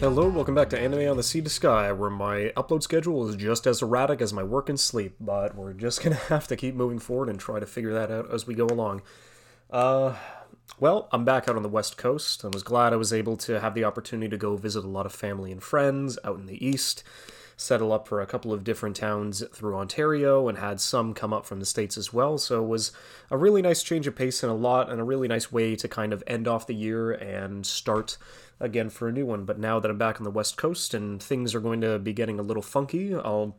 Hello, 0.00 0.28
welcome 0.28 0.54
back 0.54 0.70
to 0.70 0.78
Anime 0.78 1.10
on 1.10 1.16
the 1.16 1.22
Sea 1.22 1.42
to 1.42 1.50
Sky, 1.50 1.92
where 1.92 2.08
my 2.08 2.52
upload 2.56 2.82
schedule 2.82 3.28
is 3.28 3.36
just 3.36 3.66
as 3.66 3.82
erratic 3.82 4.22
as 4.22 4.32
my 4.32 4.42
work 4.42 4.70
and 4.70 4.80
sleep, 4.80 5.16
but 5.20 5.54
we're 5.54 5.74
just 5.74 6.02
gonna 6.04 6.14
have 6.14 6.46
to 6.48 6.56
keep 6.56 6.74
moving 6.74 6.98
forward 6.98 7.28
and 7.28 7.38
try 7.38 7.60
to 7.60 7.66
figure 7.66 7.92
that 7.92 8.10
out 8.10 8.32
as 8.32 8.46
we 8.46 8.54
go 8.54 8.64
along. 8.66 9.02
Uh, 9.70 10.14
well, 10.80 11.08
I'm 11.12 11.24
back 11.24 11.48
out 11.48 11.56
on 11.56 11.62
the 11.62 11.68
West 11.68 11.98
Coast. 11.98 12.44
I 12.44 12.48
was 12.48 12.62
glad 12.62 12.92
I 12.92 12.96
was 12.96 13.12
able 13.12 13.36
to 13.38 13.60
have 13.60 13.74
the 13.74 13.84
opportunity 13.84 14.30
to 14.30 14.38
go 14.38 14.56
visit 14.56 14.84
a 14.84 14.88
lot 14.88 15.04
of 15.04 15.12
family 15.12 15.52
and 15.52 15.62
friends 15.62 16.18
out 16.24 16.38
in 16.38 16.46
the 16.46 16.64
East, 16.64 17.02
settle 17.58 17.92
up 17.92 18.06
for 18.06 18.20
a 18.20 18.26
couple 18.26 18.52
of 18.52 18.62
different 18.62 18.94
towns 18.94 19.44
through 19.52 19.76
Ontario, 19.76 20.48
and 20.48 20.58
had 20.58 20.80
some 20.80 21.12
come 21.12 21.32
up 21.32 21.44
from 21.44 21.58
the 21.58 21.66
States 21.66 21.98
as 21.98 22.12
well. 22.12 22.38
So 22.38 22.62
it 22.62 22.68
was 22.68 22.92
a 23.30 23.36
really 23.36 23.60
nice 23.60 23.82
change 23.82 24.06
of 24.06 24.14
pace 24.14 24.42
and 24.42 24.50
a 24.50 24.54
lot, 24.54 24.88
and 24.88 25.00
a 25.00 25.04
really 25.04 25.28
nice 25.28 25.52
way 25.52 25.74
to 25.76 25.88
kind 25.88 26.12
of 26.12 26.22
end 26.26 26.46
off 26.48 26.68
the 26.68 26.74
year 26.74 27.10
and 27.10 27.66
start 27.66 28.16
again 28.60 28.88
for 28.88 29.08
a 29.08 29.12
new 29.12 29.26
one. 29.26 29.44
But 29.44 29.58
now 29.58 29.80
that 29.80 29.90
I'm 29.90 29.98
back 29.98 30.20
on 30.20 30.24
the 30.24 30.30
West 30.30 30.56
Coast 30.56 30.94
and 30.94 31.22
things 31.22 31.54
are 31.54 31.60
going 31.60 31.80
to 31.80 31.98
be 31.98 32.12
getting 32.12 32.38
a 32.38 32.42
little 32.42 32.62
funky, 32.62 33.14
I'll 33.14 33.56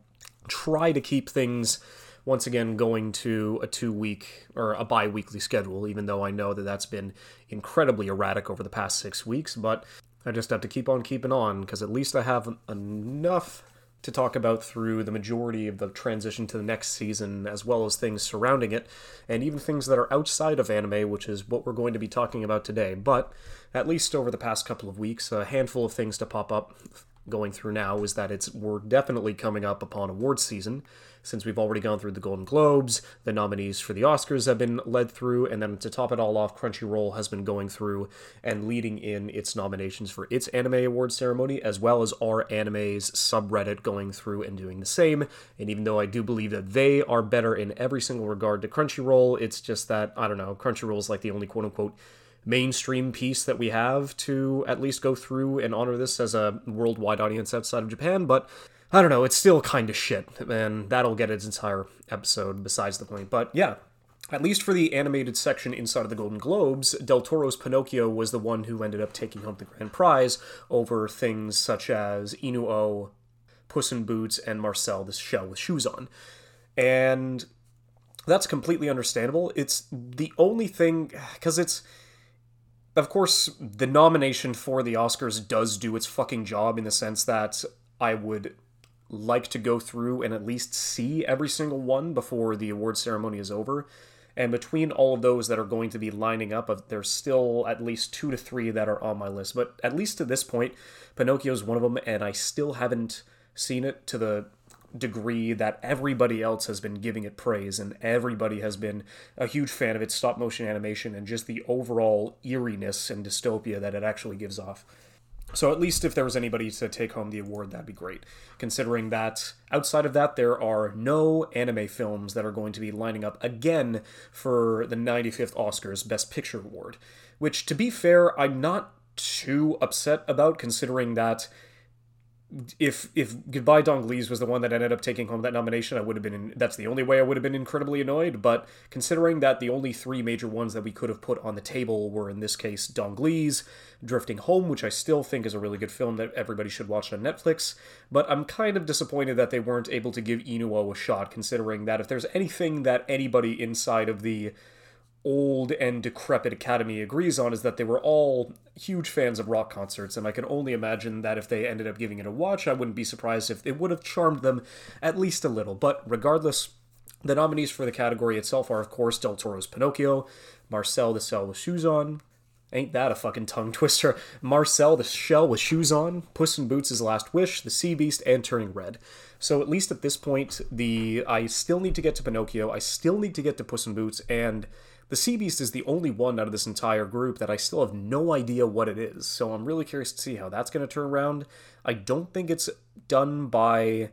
try 0.48 0.92
to 0.92 1.00
keep 1.00 1.28
things 1.28 1.78
once 2.24 2.46
again 2.46 2.76
going 2.76 3.12
to 3.12 3.60
a 3.62 3.66
two 3.66 3.92
week 3.92 4.46
or 4.54 4.72
a 4.72 4.84
bi 4.84 5.08
weekly 5.08 5.40
schedule, 5.40 5.86
even 5.86 6.06
though 6.06 6.24
I 6.24 6.30
know 6.30 6.54
that 6.54 6.62
that's 6.62 6.86
been 6.86 7.12
incredibly 7.50 8.06
erratic 8.06 8.48
over 8.48 8.62
the 8.62 8.70
past 8.70 8.98
six 8.98 9.26
weeks. 9.26 9.56
But 9.56 9.84
I 10.24 10.32
just 10.32 10.48
have 10.50 10.62
to 10.62 10.68
keep 10.68 10.88
on 10.88 11.02
keeping 11.02 11.32
on 11.32 11.60
because 11.60 11.82
at 11.82 11.92
least 11.92 12.16
I 12.16 12.22
have 12.22 12.48
enough 12.66 13.62
to 14.02 14.10
talk 14.10 14.34
about 14.34 14.64
through 14.64 15.04
the 15.04 15.12
majority 15.12 15.68
of 15.68 15.78
the 15.78 15.88
transition 15.88 16.46
to 16.46 16.56
the 16.56 16.62
next 16.62 16.92
season, 16.92 17.46
as 17.46 17.64
well 17.64 17.84
as 17.84 17.96
things 17.96 18.22
surrounding 18.22 18.72
it, 18.72 18.86
and 19.28 19.42
even 19.44 19.58
things 19.58 19.86
that 19.86 19.98
are 19.98 20.12
outside 20.12 20.58
of 20.58 20.70
anime, 20.70 21.10
which 21.10 21.28
is 21.28 21.48
what 21.48 21.66
we're 21.66 21.72
going 21.72 21.92
to 21.92 21.98
be 21.98 22.08
talking 22.08 22.42
about 22.42 22.64
today. 22.64 22.94
But 22.94 23.32
at 23.74 23.86
least 23.86 24.14
over 24.14 24.30
the 24.30 24.38
past 24.38 24.66
couple 24.66 24.88
of 24.88 24.98
weeks, 24.98 25.30
a 25.30 25.44
handful 25.44 25.84
of 25.84 25.92
things 25.92 26.16
to 26.18 26.26
pop 26.26 26.50
up 26.50 26.74
going 27.28 27.52
through 27.52 27.72
now 27.72 28.02
is 28.02 28.14
that 28.14 28.30
it's 28.32 28.52
we're 28.54 28.78
definitely 28.78 29.34
coming 29.34 29.64
up 29.64 29.82
upon 29.82 30.10
awards 30.10 30.42
season 30.42 30.82
since 31.22 31.44
we've 31.44 31.58
already 31.58 31.80
gone 31.80 31.98
through 31.98 32.12
the 32.12 32.20
Golden 32.20 32.44
Globes, 32.44 33.02
the 33.24 33.32
nominees 33.32 33.80
for 33.80 33.92
the 33.92 34.02
Oscars 34.02 34.46
have 34.46 34.58
been 34.58 34.80
led 34.84 35.10
through, 35.10 35.46
and 35.46 35.62
then 35.62 35.76
to 35.78 35.90
top 35.90 36.12
it 36.12 36.20
all 36.20 36.36
off, 36.36 36.56
Crunchyroll 36.56 37.16
has 37.16 37.28
been 37.28 37.44
going 37.44 37.68
through 37.68 38.08
and 38.42 38.66
leading 38.66 38.98
in 38.98 39.30
its 39.30 39.54
nominations 39.54 40.10
for 40.10 40.26
its 40.30 40.48
anime 40.48 40.74
award 40.74 41.12
ceremony, 41.12 41.62
as 41.62 41.78
well 41.78 42.02
as 42.02 42.14
our 42.22 42.50
anime's 42.52 43.10
subreddit 43.10 43.82
going 43.82 44.12
through 44.12 44.42
and 44.42 44.56
doing 44.56 44.80
the 44.80 44.86
same. 44.86 45.26
And 45.58 45.70
even 45.70 45.84
though 45.84 46.00
I 46.00 46.06
do 46.06 46.22
believe 46.22 46.50
that 46.50 46.72
they 46.72 47.02
are 47.02 47.22
better 47.22 47.54
in 47.54 47.74
every 47.76 48.00
single 48.00 48.26
regard 48.26 48.62
to 48.62 48.68
Crunchyroll, 48.68 49.40
it's 49.40 49.60
just 49.60 49.88
that, 49.88 50.12
I 50.16 50.28
don't 50.28 50.38
know, 50.38 50.54
Crunchyroll 50.54 50.98
is 50.98 51.10
like 51.10 51.20
the 51.20 51.30
only 51.30 51.46
quote 51.46 51.64
unquote 51.64 51.94
mainstream 52.44 53.12
piece 53.12 53.44
that 53.44 53.58
we 53.58 53.68
have 53.68 54.16
to 54.16 54.64
at 54.66 54.80
least 54.80 55.02
go 55.02 55.14
through 55.14 55.58
and 55.58 55.74
honor 55.74 55.96
this 55.96 56.18
as 56.18 56.34
a 56.34 56.60
worldwide 56.66 57.20
audience 57.20 57.52
outside 57.52 57.82
of 57.82 57.88
Japan, 57.88 58.24
but 58.26 58.48
I 58.92 59.00
don't 59.00 59.10
know, 59.10 59.24
it's 59.24 59.36
still 59.36 59.60
kind 59.60 59.88
of 59.88 59.96
shit, 59.96 60.28
and 60.40 60.90
that'll 60.90 61.14
get 61.14 61.30
its 61.30 61.44
entire 61.44 61.86
episode 62.10 62.62
besides 62.62 62.98
the 62.98 63.04
point. 63.04 63.30
But 63.30 63.50
yeah, 63.54 63.76
at 64.32 64.42
least 64.42 64.62
for 64.62 64.74
the 64.74 64.94
animated 64.94 65.36
section 65.36 65.72
inside 65.72 66.02
of 66.02 66.10
the 66.10 66.16
Golden 66.16 66.38
Globes, 66.38 66.92
Del 66.98 67.20
Toro's 67.20 67.56
Pinocchio 67.56 68.08
was 68.08 68.30
the 68.32 68.38
one 68.38 68.64
who 68.64 68.82
ended 68.82 69.00
up 69.00 69.12
taking 69.12 69.42
home 69.42 69.56
the 69.58 69.64
grand 69.64 69.92
prize 69.92 70.38
over 70.70 71.08
things 71.08 71.56
such 71.56 71.88
as 71.88 72.34
Inu-Oh, 72.34 73.10
Puss 73.68 73.92
in 73.92 74.04
Boots, 74.04 74.38
and 74.38 74.60
Marcel 74.60 75.04
the 75.04 75.12
Shell 75.12 75.46
with 75.46 75.58
Shoes 75.58 75.86
On. 75.86 76.08
And 76.76 77.44
that's 78.26 78.48
completely 78.48 78.88
understandable. 78.88 79.52
It's 79.54 79.84
the 79.92 80.32
only 80.36 80.66
thing, 80.66 81.12
because 81.34 81.58
it's. 81.58 81.82
Of 82.96 83.08
course, 83.08 83.48
the 83.60 83.86
nomination 83.86 84.52
for 84.52 84.82
the 84.82 84.94
Oscars 84.94 85.46
does 85.46 85.78
do 85.78 85.94
its 85.94 86.06
fucking 86.06 86.44
job 86.44 86.76
in 86.76 86.82
the 86.82 86.90
sense 86.90 87.22
that 87.22 87.64
I 88.00 88.14
would 88.14 88.56
like 89.10 89.48
to 89.48 89.58
go 89.58 89.78
through 89.80 90.22
and 90.22 90.32
at 90.32 90.46
least 90.46 90.72
see 90.74 91.26
every 91.26 91.48
single 91.48 91.80
one 91.80 92.14
before 92.14 92.56
the 92.56 92.70
award 92.70 92.96
ceremony 92.96 93.38
is 93.38 93.50
over. 93.50 93.86
And 94.36 94.52
between 94.52 94.92
all 94.92 95.14
of 95.14 95.22
those 95.22 95.48
that 95.48 95.58
are 95.58 95.64
going 95.64 95.90
to 95.90 95.98
be 95.98 96.10
lining 96.10 96.52
up, 96.52 96.88
there's 96.88 97.10
still 97.10 97.66
at 97.68 97.84
least 97.84 98.14
two 98.14 98.30
to 98.30 98.36
three 98.36 98.70
that 98.70 98.88
are 98.88 99.02
on 99.02 99.18
my 99.18 99.28
list. 99.28 99.54
But 99.54 99.78
at 99.82 99.96
least 99.96 100.18
to 100.18 100.24
this 100.24 100.44
point, 100.44 100.74
Pinocchio 101.16 101.52
is 101.52 101.64
one 101.64 101.76
of 101.76 101.82
them, 101.82 101.98
and 102.06 102.22
I 102.22 102.32
still 102.32 102.74
haven't 102.74 103.22
seen 103.54 103.84
it 103.84 104.06
to 104.06 104.18
the 104.18 104.46
degree 104.96 105.52
that 105.52 105.78
everybody 105.82 106.42
else 106.42 106.66
has 106.66 106.80
been 106.80 106.94
giving 106.94 107.24
it 107.24 107.36
praise 107.36 107.78
and 107.78 107.96
everybody 108.00 108.60
has 108.60 108.76
been 108.76 109.04
a 109.36 109.46
huge 109.46 109.70
fan 109.70 109.94
of 109.94 110.02
its 110.02 110.14
stop 110.14 110.36
motion 110.36 110.66
animation 110.66 111.14
and 111.14 111.26
just 111.26 111.46
the 111.46 111.62
overall 111.68 112.36
eeriness 112.44 113.08
and 113.08 113.24
dystopia 113.24 113.80
that 113.80 113.94
it 113.94 114.02
actually 114.02 114.36
gives 114.36 114.58
off. 114.58 114.84
So 115.52 115.72
at 115.72 115.80
least 115.80 116.04
if 116.04 116.14
there 116.14 116.24
was 116.24 116.36
anybody 116.36 116.70
to 116.70 116.88
take 116.88 117.12
home 117.12 117.30
the 117.30 117.40
award, 117.40 117.70
that'd 117.70 117.86
be 117.86 117.92
great. 117.92 118.24
Considering 118.58 119.10
that 119.10 119.52
outside 119.70 120.06
of 120.06 120.12
that, 120.12 120.36
there 120.36 120.60
are 120.60 120.92
no 120.94 121.44
anime 121.54 121.88
films 121.88 122.34
that 122.34 122.44
are 122.44 122.52
going 122.52 122.72
to 122.72 122.80
be 122.80 122.92
lining 122.92 123.24
up 123.24 123.42
again 123.42 124.02
for 124.32 124.86
the 124.86 124.96
95th 124.96 125.54
Oscars 125.54 126.06
Best 126.06 126.30
Picture 126.30 126.60
Award. 126.60 126.96
Which, 127.38 127.66
to 127.66 127.74
be 127.74 127.90
fair, 127.90 128.38
I'm 128.38 128.60
not 128.60 128.92
too 129.16 129.76
upset 129.80 130.22
about, 130.28 130.58
considering 130.58 131.14
that 131.14 131.48
if 132.78 133.10
if 133.14 133.34
Goodbye 133.50 133.82
Don 133.82 134.02
Glees 134.02 134.28
was 134.28 134.40
the 134.40 134.46
one 134.46 134.62
that 134.62 134.72
ended 134.72 134.92
up 134.92 135.00
taking 135.00 135.28
home 135.28 135.42
that 135.42 135.52
nomination, 135.52 135.96
I 135.96 136.00
would 136.00 136.16
have 136.16 136.22
been. 136.22 136.34
In, 136.34 136.54
that's 136.56 136.76
the 136.76 136.86
only 136.86 137.02
way 137.02 137.18
I 137.18 137.22
would 137.22 137.36
have 137.36 137.42
been 137.42 137.54
incredibly 137.54 138.00
annoyed. 138.00 138.42
But 138.42 138.68
considering 138.90 139.40
that 139.40 139.60
the 139.60 139.70
only 139.70 139.92
three 139.92 140.22
major 140.22 140.48
ones 140.48 140.74
that 140.74 140.82
we 140.82 140.90
could 140.90 141.08
have 141.08 141.20
put 141.20 141.38
on 141.40 141.54
the 141.54 141.60
table 141.60 142.10
were 142.10 142.28
in 142.28 142.40
this 142.40 142.56
case 142.56 142.88
Don 142.88 143.14
Glees, 143.14 143.64
Drifting 144.04 144.38
Home, 144.38 144.68
which 144.68 144.84
I 144.84 144.88
still 144.88 145.22
think 145.22 145.46
is 145.46 145.54
a 145.54 145.58
really 145.58 145.78
good 145.78 145.92
film 145.92 146.16
that 146.16 146.34
everybody 146.34 146.70
should 146.70 146.88
watch 146.88 147.12
on 147.12 147.20
Netflix. 147.20 147.74
But 148.10 148.30
I'm 148.30 148.44
kind 148.44 148.76
of 148.76 148.86
disappointed 148.86 149.36
that 149.36 149.50
they 149.50 149.60
weren't 149.60 149.88
able 149.90 150.10
to 150.12 150.20
give 150.20 150.40
Inu-Oh 150.40 150.92
a 150.92 150.96
shot, 150.96 151.30
considering 151.30 151.84
that 151.84 152.00
if 152.00 152.08
there's 152.08 152.26
anything 152.34 152.82
that 152.82 153.04
anybody 153.08 153.60
inside 153.60 154.08
of 154.08 154.22
the 154.22 154.52
old 155.24 155.72
and 155.72 156.02
decrepit 156.02 156.52
Academy 156.52 157.00
agrees 157.00 157.38
on 157.38 157.52
is 157.52 157.62
that 157.62 157.76
they 157.76 157.84
were 157.84 158.00
all 158.00 158.54
huge 158.74 159.08
fans 159.08 159.38
of 159.38 159.48
rock 159.48 159.72
concerts, 159.72 160.16
and 160.16 160.26
I 160.26 160.32
can 160.32 160.44
only 160.46 160.72
imagine 160.72 161.22
that 161.22 161.38
if 161.38 161.48
they 161.48 161.66
ended 161.66 161.86
up 161.86 161.98
giving 161.98 162.18
it 162.18 162.26
a 162.26 162.30
watch, 162.30 162.66
I 162.66 162.72
wouldn't 162.72 162.96
be 162.96 163.04
surprised 163.04 163.50
if 163.50 163.66
it 163.66 163.78
would 163.78 163.90
have 163.90 164.02
charmed 164.02 164.42
them 164.42 164.62
at 165.02 165.18
least 165.18 165.44
a 165.44 165.48
little. 165.48 165.74
But 165.74 166.02
regardless, 166.06 166.70
the 167.22 167.34
nominees 167.34 167.70
for 167.70 167.84
the 167.84 167.92
category 167.92 168.38
itself 168.38 168.70
are, 168.70 168.80
of 168.80 168.90
course, 168.90 169.18
Del 169.18 169.36
Toro's 169.36 169.66
Pinocchio, 169.66 170.26
Marcel 170.70 171.12
the 171.12 171.20
Shell 171.20 171.46
with 171.48 171.58
Shoes 171.58 171.84
On. 171.84 172.20
Ain't 172.72 172.92
that 172.92 173.12
a 173.12 173.16
fucking 173.16 173.46
tongue 173.46 173.72
twister? 173.72 174.16
Marcel 174.40 174.96
the 174.96 175.04
Shell 175.04 175.48
with 175.48 175.60
Shoes 175.60 175.92
On, 175.92 176.22
Puss 176.34 176.56
in 176.56 176.68
Boots' 176.68 177.00
Last 177.00 177.34
Wish, 177.34 177.60
The 177.60 177.70
Sea 177.70 177.94
Beast, 177.94 178.22
and 178.24 178.42
Turning 178.42 178.72
Red. 178.72 178.98
So 179.38 179.60
at 179.60 179.68
least 179.68 179.90
at 179.90 180.02
this 180.02 180.16
point, 180.16 180.60
the 180.70 181.24
I 181.26 181.46
still 181.46 181.80
need 181.80 181.94
to 181.94 182.02
get 182.02 182.14
to 182.16 182.22
Pinocchio, 182.22 182.70
I 182.70 182.78
still 182.78 183.18
need 183.18 183.34
to 183.34 183.42
get 183.42 183.56
to 183.58 183.64
Puss 183.64 183.86
in 183.86 183.94
Boots, 183.94 184.20
and 184.28 184.66
the 185.10 185.16
Sea 185.16 185.36
Beast 185.36 185.60
is 185.60 185.72
the 185.72 185.84
only 185.84 186.10
one 186.10 186.38
out 186.38 186.46
of 186.46 186.52
this 186.52 186.66
entire 186.66 187.04
group 187.04 187.38
that 187.38 187.50
I 187.50 187.56
still 187.56 187.84
have 187.84 187.92
no 187.92 188.32
idea 188.32 188.66
what 188.66 188.88
it 188.88 188.96
is, 188.96 189.26
so 189.26 189.52
I'm 189.52 189.64
really 189.64 189.84
curious 189.84 190.12
to 190.12 190.22
see 190.22 190.36
how 190.36 190.48
that's 190.48 190.70
going 190.70 190.86
to 190.86 190.92
turn 190.92 191.06
around. 191.06 191.46
I 191.84 191.92
don't 191.92 192.32
think 192.32 192.48
it's 192.48 192.70
done 193.08 193.48
by 193.48 194.10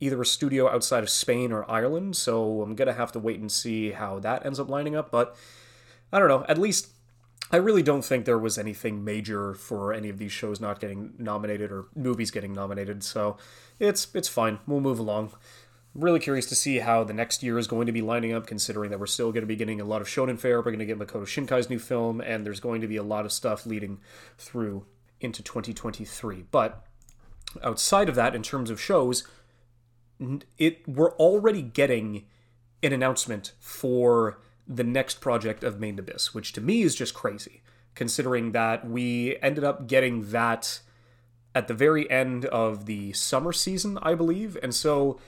either 0.00 0.20
a 0.20 0.26
studio 0.26 0.70
outside 0.70 1.02
of 1.02 1.08
Spain 1.08 1.50
or 1.50 1.68
Ireland, 1.70 2.16
so 2.16 2.60
I'm 2.60 2.74
going 2.74 2.88
to 2.88 2.94
have 2.94 3.10
to 3.12 3.18
wait 3.18 3.40
and 3.40 3.50
see 3.50 3.92
how 3.92 4.18
that 4.20 4.44
ends 4.44 4.60
up 4.60 4.68
lining 4.68 4.94
up, 4.94 5.10
but 5.10 5.34
I 6.12 6.18
don't 6.18 6.28
know, 6.28 6.44
at 6.46 6.58
least 6.58 6.90
I 7.50 7.56
really 7.56 7.82
don't 7.82 8.04
think 8.04 8.24
there 8.24 8.38
was 8.38 8.58
anything 8.58 9.02
major 9.02 9.54
for 9.54 9.92
any 9.94 10.10
of 10.10 10.18
these 10.18 10.32
shows 10.32 10.60
not 10.60 10.80
getting 10.80 11.14
nominated 11.18 11.72
or 11.72 11.86
movies 11.94 12.30
getting 12.30 12.52
nominated, 12.52 13.02
so 13.02 13.38
it's 13.78 14.08
it's 14.14 14.28
fine. 14.28 14.58
We'll 14.66 14.80
move 14.80 14.98
along 14.98 15.32
really 15.94 16.18
curious 16.18 16.46
to 16.46 16.54
see 16.54 16.78
how 16.78 17.04
the 17.04 17.12
next 17.12 17.42
year 17.42 17.58
is 17.58 17.66
going 17.66 17.86
to 17.86 17.92
be 17.92 18.02
lining 18.02 18.32
up, 18.32 18.46
considering 18.46 18.90
that 18.90 18.98
we're 18.98 19.06
still 19.06 19.30
going 19.30 19.42
to 19.42 19.46
be 19.46 19.56
getting 19.56 19.80
a 19.80 19.84
lot 19.84 20.00
of 20.00 20.08
Shonen 20.08 20.38
Fare. 20.38 20.58
We're 20.58 20.64
going 20.64 20.78
to 20.80 20.86
get 20.86 20.98
Makoto 20.98 21.26
Shinkai's 21.26 21.70
new 21.70 21.78
film, 21.78 22.20
and 22.20 22.44
there's 22.44 22.60
going 22.60 22.80
to 22.80 22.88
be 22.88 22.96
a 22.96 23.02
lot 23.02 23.24
of 23.24 23.32
stuff 23.32 23.64
leading 23.64 24.00
through 24.36 24.86
into 25.20 25.42
2023. 25.42 26.44
But 26.50 26.84
outside 27.62 28.08
of 28.08 28.16
that, 28.16 28.34
in 28.34 28.42
terms 28.42 28.70
of 28.70 28.80
shows, 28.80 29.26
it 30.58 30.86
we're 30.88 31.12
already 31.12 31.62
getting 31.62 32.24
an 32.82 32.92
announcement 32.92 33.52
for 33.60 34.40
the 34.66 34.84
next 34.84 35.20
project 35.20 35.62
of 35.62 35.78
Made 35.78 35.90
in 35.90 35.98
Abyss, 36.00 36.34
which 36.34 36.52
to 36.54 36.60
me 36.60 36.82
is 36.82 36.94
just 36.94 37.14
crazy, 37.14 37.62
considering 37.94 38.52
that 38.52 38.88
we 38.88 39.36
ended 39.42 39.64
up 39.64 39.86
getting 39.86 40.30
that 40.30 40.80
at 41.54 41.68
the 41.68 41.74
very 41.74 42.10
end 42.10 42.46
of 42.46 42.86
the 42.86 43.12
summer 43.12 43.52
season, 43.52 43.98
I 44.02 44.14
believe, 44.14 44.58
and 44.62 44.74
so 44.74 45.20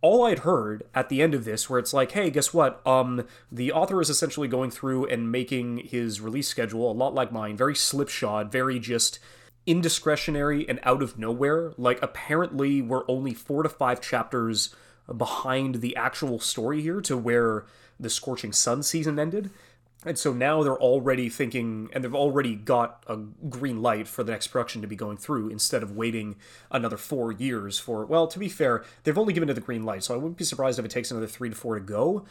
all 0.00 0.24
I'd 0.24 0.40
heard 0.40 0.84
at 0.94 1.08
the 1.08 1.22
end 1.22 1.34
of 1.34 1.44
this, 1.44 1.68
where 1.68 1.78
it's 1.78 1.92
like, 1.92 2.12
hey, 2.12 2.30
guess 2.30 2.54
what? 2.54 2.86
Um, 2.86 3.26
the 3.50 3.72
author 3.72 4.00
is 4.00 4.10
essentially 4.10 4.48
going 4.48 4.70
through 4.70 5.06
and 5.06 5.32
making 5.32 5.78
his 5.78 6.20
release 6.20 6.48
schedule 6.48 6.90
a 6.90 6.92
lot 6.92 7.14
like 7.14 7.32
mine, 7.32 7.56
very 7.56 7.74
slipshod, 7.74 8.52
very 8.52 8.78
just 8.78 9.18
indiscretionary 9.66 10.68
and 10.68 10.80
out 10.82 11.02
of 11.02 11.18
nowhere. 11.18 11.72
Like, 11.76 12.00
apparently, 12.02 12.80
we're 12.80 13.08
only 13.08 13.34
four 13.34 13.62
to 13.62 13.68
five 13.68 14.00
chapters 14.00 14.74
behind 15.14 15.76
the 15.76 15.96
actual 15.96 16.38
story 16.38 16.82
here 16.82 17.00
to 17.00 17.16
where 17.16 17.64
the 17.98 18.10
Scorching 18.10 18.52
Sun 18.52 18.84
season 18.84 19.18
ended. 19.18 19.50
And 20.06 20.16
so 20.16 20.32
now 20.32 20.62
they're 20.62 20.78
already 20.78 21.28
thinking, 21.28 21.90
and 21.92 22.04
they've 22.04 22.14
already 22.14 22.54
got 22.54 23.02
a 23.08 23.16
green 23.16 23.82
light 23.82 24.06
for 24.06 24.22
the 24.22 24.30
next 24.30 24.48
production 24.48 24.80
to 24.82 24.86
be 24.86 24.94
going 24.94 25.16
through 25.16 25.48
instead 25.48 25.82
of 25.82 25.96
waiting 25.96 26.36
another 26.70 26.96
four 26.96 27.32
years 27.32 27.80
for. 27.80 28.06
Well, 28.06 28.28
to 28.28 28.38
be 28.38 28.48
fair, 28.48 28.84
they've 29.02 29.18
only 29.18 29.32
given 29.32 29.48
it 29.48 29.54
the 29.54 29.60
green 29.60 29.82
light, 29.82 30.04
so 30.04 30.14
I 30.14 30.16
wouldn't 30.16 30.36
be 30.36 30.44
surprised 30.44 30.78
if 30.78 30.84
it 30.84 30.90
takes 30.92 31.10
another 31.10 31.26
three 31.26 31.48
to 31.48 31.56
four 31.56 31.74
to 31.74 31.80
go. 31.80 32.24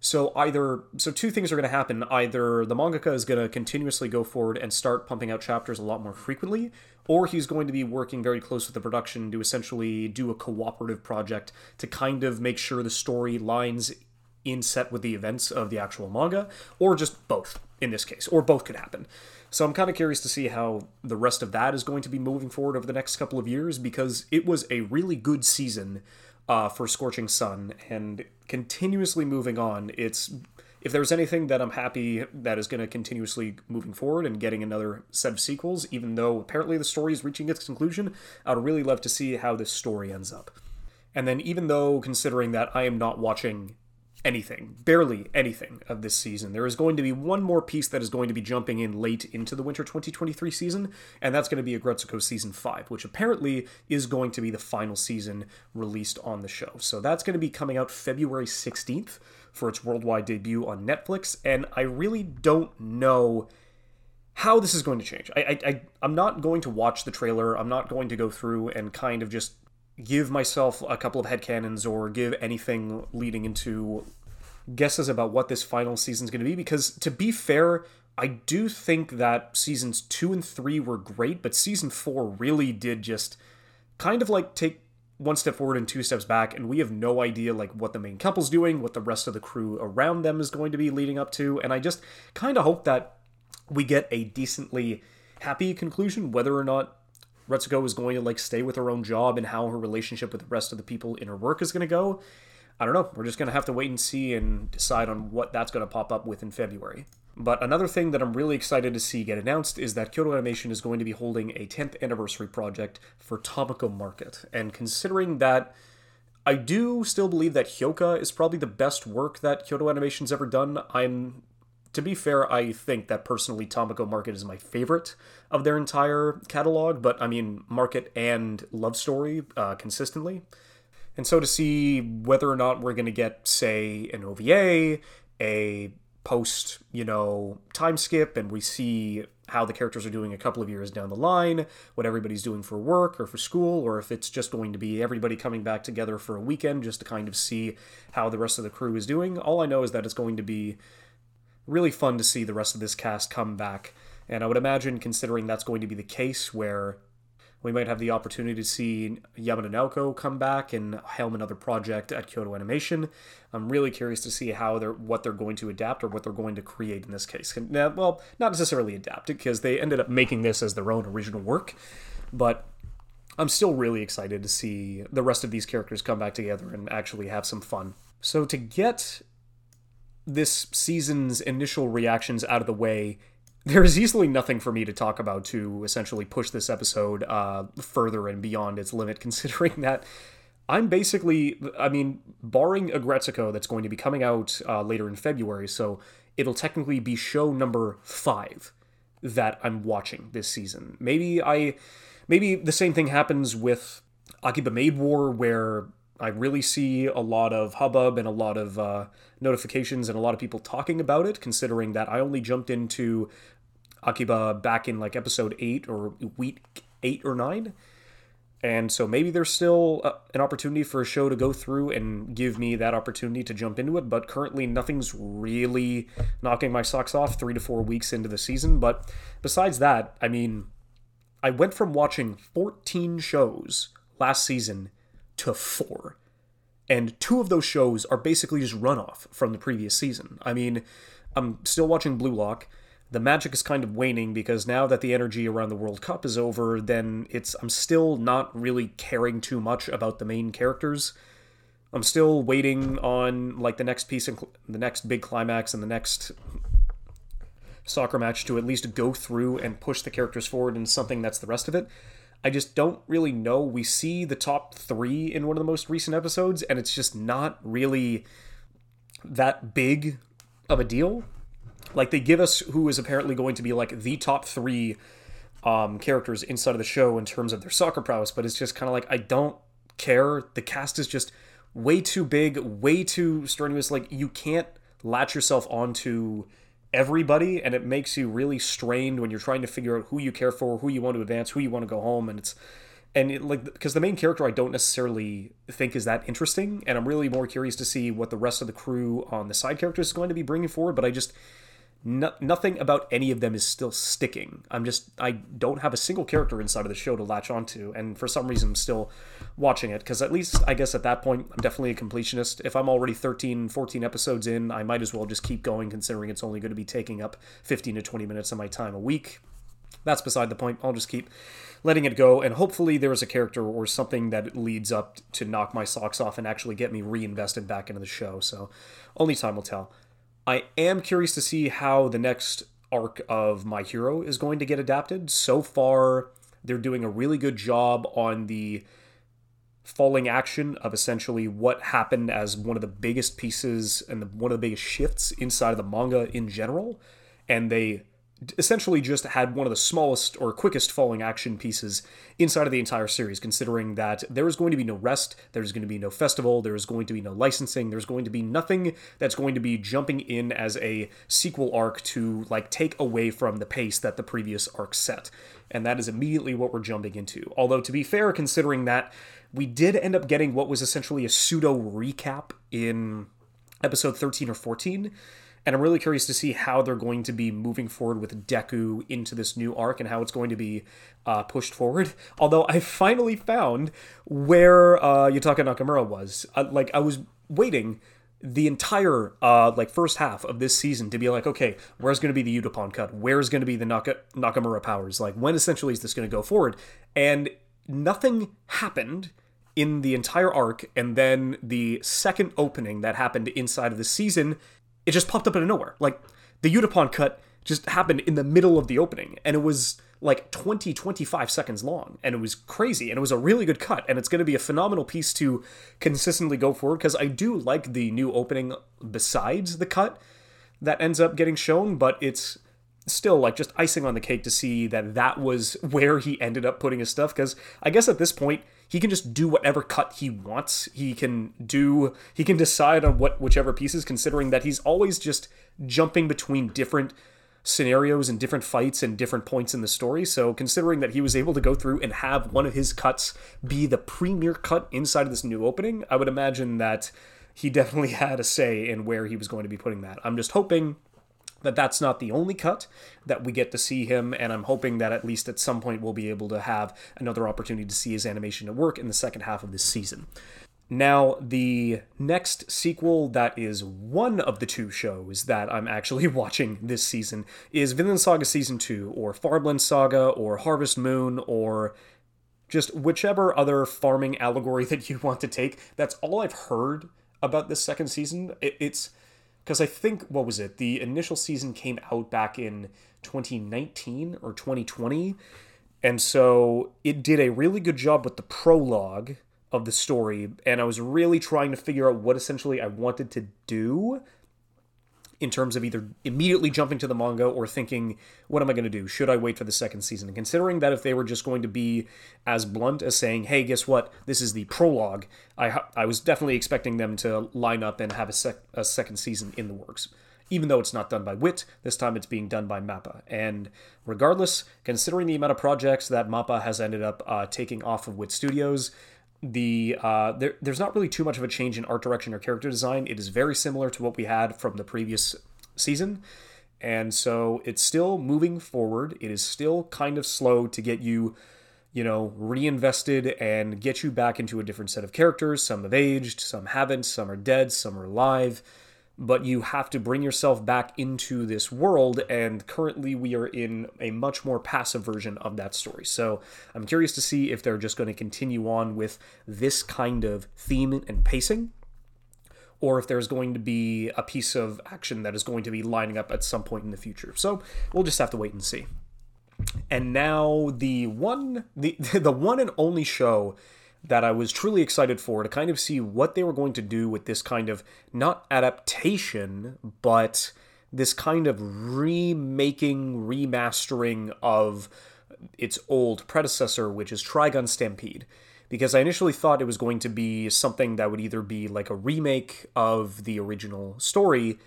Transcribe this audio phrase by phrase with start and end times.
[0.00, 2.04] So either so two things are going to happen.
[2.10, 5.82] Either the mangaka is going to continuously go forward and start pumping out chapters a
[5.82, 6.72] lot more frequently,
[7.08, 10.34] or he's going to be working very close with the production to essentially do a
[10.34, 13.94] cooperative project to kind of make sure the story lines
[14.44, 16.48] in set with the events of the actual manga,
[16.78, 19.06] or just both in this case, or both could happen.
[19.50, 22.08] So I'm kind of curious to see how the rest of that is going to
[22.08, 25.44] be moving forward over the next couple of years because it was a really good
[25.44, 26.02] season
[26.48, 29.90] uh, for Scorching Sun and continuously moving on.
[29.96, 30.32] It's
[30.80, 34.62] if there's anything that I'm happy that is going to continuously moving forward and getting
[34.62, 38.12] another set of sequels, even though apparently the story is reaching its conclusion,
[38.44, 40.50] I'd really love to see how this story ends up.
[41.14, 43.76] And then, even though considering that I am not watching
[44.24, 46.52] anything, barely anything of this season.
[46.52, 49.00] There is going to be one more piece that is going to be jumping in
[49.00, 52.90] late into the winter 2023 season, and that's going to be a Aggretsuko season 5,
[52.90, 55.44] which apparently is going to be the final season
[55.74, 56.72] released on the show.
[56.78, 59.18] So that's going to be coming out February 16th
[59.52, 63.48] for its worldwide debut on Netflix, and I really don't know
[64.38, 65.30] how this is going to change.
[65.36, 67.56] I, I, I I'm not going to watch the trailer.
[67.56, 69.52] I'm not going to go through and kind of just
[70.02, 74.04] give myself a couple of headcanons or give anything leading into
[74.74, 77.84] guesses about what this final season is going to be because to be fair
[78.16, 83.02] i do think that seasons two and three were great but season four really did
[83.02, 83.36] just
[83.98, 84.80] kind of like take
[85.18, 87.98] one step forward and two steps back and we have no idea like what the
[87.98, 90.90] main couple's doing what the rest of the crew around them is going to be
[90.90, 92.00] leading up to and i just
[92.32, 93.18] kind of hope that
[93.70, 95.02] we get a decently
[95.40, 96.96] happy conclusion whether or not
[97.48, 100.42] Retsuko is going to like stay with her own job and how her relationship with
[100.42, 102.20] the rest of the people in her work is going to go.
[102.80, 103.10] I don't know.
[103.14, 105.86] We're just going to have to wait and see and decide on what that's going
[105.86, 107.06] to pop up with in February.
[107.36, 110.70] But another thing that I'm really excited to see get announced is that Kyoto Animation
[110.70, 114.44] is going to be holding a 10th anniversary project for Tamako Market.
[114.52, 115.74] And considering that
[116.46, 120.46] I do still believe that Hyouka is probably the best work that Kyoto Animation's ever
[120.46, 121.42] done, I'm
[121.94, 125.14] to be fair, I think that personally Tamako Market is my favorite
[125.50, 130.42] of their entire catalog, but I mean, Market and Love Story uh, consistently.
[131.16, 134.98] And so to see whether or not we're going to get, say, an OVA,
[135.40, 135.92] a
[136.24, 140.62] post, you know, time skip, and we see how the characters are doing a couple
[140.62, 144.10] of years down the line, what everybody's doing for work or for school, or if
[144.10, 147.28] it's just going to be everybody coming back together for a weekend just to kind
[147.28, 147.76] of see
[148.12, 149.38] how the rest of the crew is doing.
[149.38, 150.78] All I know is that it's going to be
[151.66, 153.94] really fun to see the rest of this cast come back.
[154.28, 156.98] And I would imagine, considering that's going to be the case, where
[157.62, 162.12] we might have the opportunity to see Yamada Naoko come back and helm another project
[162.12, 163.08] at Kyoto Animation.
[163.52, 166.32] I'm really curious to see how they're what they're going to adapt or what they're
[166.32, 167.56] going to create in this case.
[167.56, 171.06] Uh, well, not necessarily adapt it because they ended up making this as their own
[171.06, 171.74] original work,
[172.32, 172.66] but
[173.38, 176.90] I'm still really excited to see the rest of these characters come back together and
[176.92, 177.94] actually have some fun.
[178.20, 179.22] So to get
[180.26, 183.18] this season's initial reactions out of the way,
[183.64, 187.64] there is easily nothing for me to talk about to essentially push this episode uh,
[187.78, 190.04] further and beyond its limit, considering that
[190.68, 195.16] I'm basically, I mean, barring Aggretsuko that's going to be coming out uh, later in
[195.16, 196.00] February, so
[196.36, 198.72] it'll technically be show number five
[199.22, 200.96] that I'm watching this season.
[201.00, 201.76] Maybe I,
[202.28, 204.02] maybe the same thing happens with
[204.42, 205.86] Akiba Maid War, where
[206.20, 209.06] I really see a lot of hubbub and a lot of uh,
[209.40, 213.28] notifications and a lot of people talking about it, considering that I only jumped into
[214.02, 217.72] Akiba back in like episode 8 or week 8 or 9.
[218.62, 222.34] And so maybe there's still uh, an opportunity for a show to go through and
[222.34, 224.08] give me that opportunity to jump into it.
[224.08, 226.08] But currently, nothing's really
[226.40, 228.78] knocking my socks off three to four weeks into the season.
[228.78, 230.68] But besides that, I mean,
[231.42, 234.90] I went from watching 14 shows last season
[235.38, 236.16] to four.
[236.88, 240.38] And two of those shows are basically just runoff from the previous season.
[240.42, 240.82] I mean,
[241.34, 242.66] I'm still watching Blue Lock.
[243.10, 246.24] The magic is kind of waning because now that the energy around the World Cup
[246.24, 251.12] is over, then it's I'm still not really caring too much about the main characters.
[251.92, 255.86] I'm still waiting on like the next piece and the next big climax and the
[255.86, 256.32] next
[257.84, 261.38] soccer match to at least go through and push the characters forward in something that's
[261.38, 261.88] the rest of it.
[262.44, 263.62] I just don't really know.
[263.62, 267.16] We see the top three in one of the most recent episodes, and it's just
[267.16, 268.24] not really
[269.24, 270.18] that big
[270.68, 271.24] of a deal.
[271.94, 274.96] Like they give us who is apparently going to be like the top three
[275.62, 278.74] um, characters inside of the show in terms of their soccer prowess, but it's just
[278.74, 279.56] kind of like I don't
[279.96, 280.44] care.
[280.52, 281.32] The cast is just
[281.72, 283.90] way too big, way too strenuous.
[283.90, 284.68] Like you can't
[285.02, 286.44] latch yourself onto
[286.94, 290.32] everybody and it makes you really strained when you're trying to figure out who you
[290.32, 292.54] care for, who you want to advance, who you want to go home and it's
[293.16, 296.96] and it, like because the main character I don't necessarily think is that interesting and
[296.96, 299.78] I'm really more curious to see what the rest of the crew on the side
[299.78, 301.32] characters is going to be bringing forward, but I just
[302.06, 304.62] no, nothing about any of them is still sticking.
[304.70, 307.94] I'm just I don't have a single character inside of the show to latch onto,
[307.96, 309.10] and for some reason I'm still
[309.56, 312.60] watching it because at least I guess at that point I'm definitely a completionist.
[312.62, 316.28] If I'm already 13, 14 episodes in, I might as well just keep going, considering
[316.28, 319.00] it's only going to be taking up 15 to 20 minutes of my time a
[319.00, 319.40] week.
[320.04, 320.78] That's beside the point.
[320.82, 321.30] I'll just keep
[321.82, 325.46] letting it go, and hopefully there is a character or something that leads up to
[325.46, 328.40] knock my socks off and actually get me reinvested back into the show.
[328.40, 328.68] So
[329.16, 329.90] only time will tell.
[330.46, 334.66] I am curious to see how the next arc of My Hero is going to
[334.66, 335.30] get adapted.
[335.30, 336.28] So far,
[336.62, 338.84] they're doing a really good job on the
[339.82, 344.50] falling action of essentially what happened as one of the biggest pieces and the, one
[344.50, 347.00] of the biggest shifts inside of the manga in general.
[347.48, 348.02] And they
[348.58, 352.02] essentially just had one of the smallest or quickest falling action pieces
[352.38, 355.72] inside of the entire series, considering that there is going to be no rest, there's
[355.72, 358.42] going to be no festival, there's going to be no licensing, there's going to be
[358.42, 363.30] nothing that's going to be jumping in as a sequel arc to like take away
[363.30, 365.30] from the pace that the previous arc set.
[365.70, 367.50] And that is immediately what we're jumping into.
[367.56, 369.12] Although, to be fair, considering that
[369.52, 373.26] we did end up getting what was essentially a pseudo recap in
[373.82, 375.12] episode 13 or 14
[375.66, 379.04] and I'm really curious to see how they're going to be moving forward with Deku
[379.08, 380.84] into this new arc and how it's going to be
[381.24, 382.12] uh, pushed forward.
[382.38, 383.90] Although I finally found
[384.24, 386.46] where uh, Yutaka Nakamura was.
[386.54, 388.00] Uh, like I was waiting
[388.42, 392.34] the entire uh, like first half of this season to be like, okay, where's going
[392.34, 393.14] to be the Yutapon cut?
[393.14, 395.18] Where's going to be the Naka- Nakamura powers?
[395.18, 396.76] Like when essentially is this going to go forward?
[397.16, 397.48] And
[397.88, 399.30] nothing happened
[399.76, 404.56] in the entire arc, and then the second opening that happened inside of the season
[405.06, 405.94] it just popped up out of nowhere.
[405.98, 406.20] Like
[406.62, 410.50] the Yutapon cut just happened in the middle of the opening, and it was like
[410.50, 414.04] 20, 25 seconds long, and it was crazy, and it was a really good cut,
[414.08, 415.62] and it's going to be a phenomenal piece to
[416.00, 418.74] consistently go forward because I do like the new opening
[419.10, 420.20] besides the cut
[420.80, 422.58] that ends up getting shown, but it's
[423.06, 426.64] still like just icing on the cake to see that that was where he ended
[426.64, 429.82] up putting his stuff because I guess at this point he can just do whatever
[429.82, 430.88] cut he wants.
[430.92, 435.48] He can do he can decide on what whichever pieces considering that he's always just
[435.86, 437.12] jumping between different
[437.66, 440.24] scenarios and different fights and different points in the story.
[440.24, 443.32] So considering that he was able to go through and have one of his cuts
[443.66, 447.10] be the premiere cut inside of this new opening, I would imagine that
[447.54, 450.18] he definitely had a say in where he was going to be putting that.
[450.22, 450.96] I'm just hoping
[451.64, 452.86] that that's not the only cut
[453.26, 456.00] that we get to see him, and I'm hoping that at least at some point
[456.00, 459.14] we'll be able to have another opportunity to see his animation at work in the
[459.14, 460.26] second half of this season.
[460.90, 466.78] Now, the next sequel that is one of the two shows that I'm actually watching
[466.82, 471.94] this season is Vinland Saga Season 2, or Farmland Saga, or Harvest Moon, or
[472.68, 475.78] just whichever other farming allegory that you want to take.
[475.96, 477.08] That's all I've heard
[477.42, 478.54] about this second season.
[478.60, 479.10] it's
[479.64, 480.76] because I think what was it?
[480.76, 482.88] The initial season came out back in
[483.22, 485.34] 2019 or 2020,
[486.02, 489.36] and so it did a really good job with the prologue
[489.72, 493.30] of the story, and I was really trying to figure out what essentially I wanted
[493.32, 494.20] to do
[495.44, 498.84] in terms of either immediately jumping to the manga or thinking, what am I going
[498.84, 499.06] to do?
[499.06, 500.28] Should I wait for the second season?
[500.28, 502.08] And considering that if they were just going to be
[502.46, 504.12] as blunt as saying, hey, guess what?
[504.26, 508.28] This is the prologue, I, I was definitely expecting them to line up and have
[508.28, 510.08] a, sec- a second season in the works.
[510.50, 513.22] Even though it's not done by WIT, this time it's being done by MAPPA.
[513.26, 513.70] And
[514.04, 518.18] regardless, considering the amount of projects that MAPPA has ended up uh, taking off of
[518.18, 518.90] WIT Studios,
[519.52, 522.38] the uh, there, there's not really too much of a change in art direction or
[522.38, 523.06] character design.
[523.06, 525.36] It is very similar to what we had from the previous
[525.76, 526.22] season.
[526.80, 529.16] And so it's still moving forward.
[529.20, 531.34] It is still kind of slow to get you,
[531.92, 535.62] you know, reinvested and get you back into a different set of characters.
[535.62, 538.62] Some have aged, some haven't, some are dead, some are alive
[539.16, 543.86] but you have to bring yourself back into this world and currently we are in
[544.00, 546.04] a much more passive version of that story.
[546.04, 546.40] So
[546.74, 550.46] i'm curious to see if they're just going to continue on with this kind of
[550.56, 551.72] theme and pacing
[552.80, 555.82] or if there's going to be a piece of action that is going to be
[555.82, 557.32] lining up at some point in the future.
[557.34, 558.86] So we'll just have to wait and see.
[559.90, 563.56] And now the one the the one and only show
[564.06, 566.82] that I was truly excited for to kind of see what they were going to
[566.82, 567.82] do with this kind of
[568.12, 570.52] not adaptation, but
[570.92, 574.88] this kind of remaking, remastering of
[575.58, 578.26] its old predecessor, which is Trigun Stampede.
[578.68, 581.90] because I initially thought it was going to be something that would either be like
[581.90, 584.58] a remake of the original story